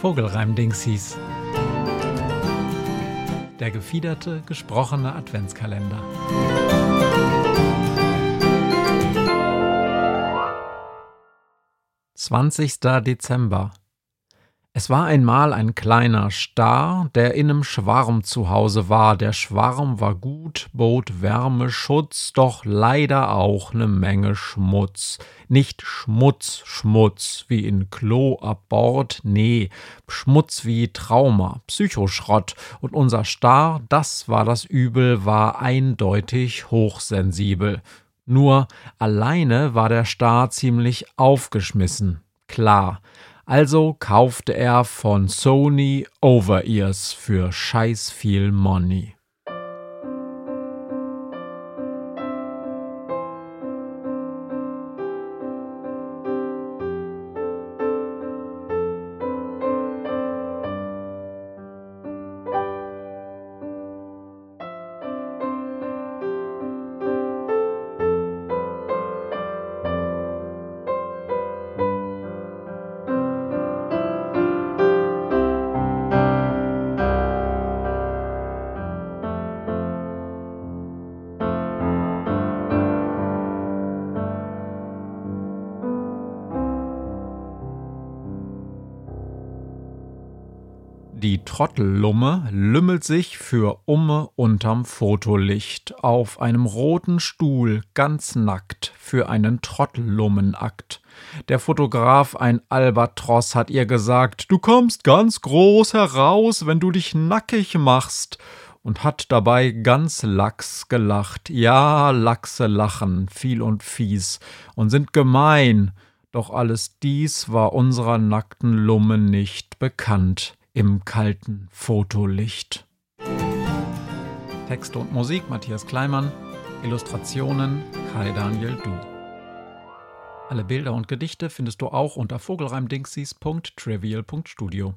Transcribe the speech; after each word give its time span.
Vogelreim-Dingsies. 0.00 1.18
Der 3.58 3.72
gefiederte, 3.72 4.42
gesprochene 4.46 5.12
Adventskalender. 5.12 6.00
Zwanzigster 12.14 13.00
Dezember. 13.00 13.72
Es 14.78 14.88
war 14.90 15.06
einmal 15.06 15.52
ein 15.52 15.74
kleiner 15.74 16.30
Star, 16.30 17.10
der 17.16 17.34
in 17.34 17.48
nem 17.48 17.64
Schwarm 17.64 18.22
zu 18.22 18.48
Hause 18.48 18.88
war. 18.88 19.16
Der 19.16 19.32
Schwarm 19.32 19.98
war 19.98 20.14
gut, 20.14 20.68
bot 20.72 21.20
Wärme, 21.20 21.68
Schutz, 21.68 22.32
doch 22.32 22.64
leider 22.64 23.34
auch 23.34 23.72
ne 23.72 23.88
Menge 23.88 24.36
Schmutz. 24.36 25.18
Nicht 25.48 25.82
Schmutz, 25.82 26.62
Schmutz, 26.64 27.44
wie 27.48 27.66
in 27.66 27.90
Klo 27.90 28.38
Bord, 28.68 29.18
nee, 29.24 29.70
Schmutz 30.06 30.64
wie 30.64 30.92
Trauma, 30.92 31.60
Psychoschrott. 31.66 32.54
Und 32.80 32.92
unser 32.92 33.24
Star, 33.24 33.80
das 33.88 34.28
war 34.28 34.44
das 34.44 34.64
Übel, 34.64 35.24
war 35.24 35.60
eindeutig 35.60 36.70
hochsensibel. 36.70 37.82
Nur 38.26 38.68
alleine 39.00 39.74
war 39.74 39.88
der 39.88 40.04
Star 40.04 40.50
ziemlich 40.50 41.04
aufgeschmissen. 41.16 42.20
Klar, 42.46 43.00
also 43.48 43.96
kaufte 43.98 44.54
er 44.54 44.84
von 44.84 45.26
Sony 45.26 46.06
Over-Ears 46.20 47.14
für 47.14 47.50
scheiß 47.50 48.10
viel 48.10 48.52
Money. 48.52 49.14
Die 91.22 91.44
Trottellumme 91.44 92.48
lümmelt 92.52 93.02
sich 93.02 93.38
für 93.38 93.80
Umme 93.86 94.30
unterm 94.36 94.84
Fotolicht 94.84 96.04
auf 96.04 96.40
einem 96.40 96.64
roten 96.64 97.18
Stuhl 97.18 97.82
ganz 97.94 98.36
nackt 98.36 98.92
für 98.96 99.28
einen 99.28 99.60
Trottellummenakt. 99.60 101.02
Der 101.48 101.58
Fotograf, 101.58 102.36
ein 102.36 102.60
Albatross, 102.68 103.56
hat 103.56 103.68
ihr 103.68 103.84
gesagt, 103.84 104.44
du 104.48 104.60
kommst 104.60 105.02
ganz 105.02 105.40
groß 105.40 105.92
heraus, 105.94 106.66
wenn 106.66 106.78
du 106.78 106.92
dich 106.92 107.16
nackig 107.16 107.76
machst 107.76 108.38
und 108.84 109.02
hat 109.02 109.32
dabei 109.32 109.72
ganz 109.72 110.22
lax 110.22 110.86
gelacht. 110.86 111.50
Ja, 111.50 112.12
Lachse 112.12 112.68
lachen, 112.68 113.28
viel 113.28 113.60
und 113.60 113.82
fies 113.82 114.38
und 114.76 114.90
sind 114.90 115.12
gemein, 115.12 115.90
doch 116.30 116.50
alles 116.50 117.00
dies 117.00 117.50
war 117.52 117.72
unserer 117.72 118.18
nackten 118.18 118.72
Lumme 118.72 119.18
nicht 119.18 119.80
bekannt 119.80 120.54
im 120.78 121.04
kalten 121.04 121.68
Fotolicht. 121.72 122.86
Texte 124.68 125.00
und 125.00 125.12
Musik 125.12 125.50
Matthias 125.50 125.88
Kleimann, 125.88 126.30
Illustrationen 126.84 127.82
Kai 128.12 128.30
Daniel 128.30 128.78
Du. 128.84 128.92
Alle 130.48 130.62
Bilder 130.62 130.94
und 130.94 131.08
Gedichte 131.08 131.50
findest 131.50 131.82
du 131.82 131.88
auch 131.88 132.14
unter 132.14 132.38
vogelreimdingsies.trivial.studio. 132.38 134.94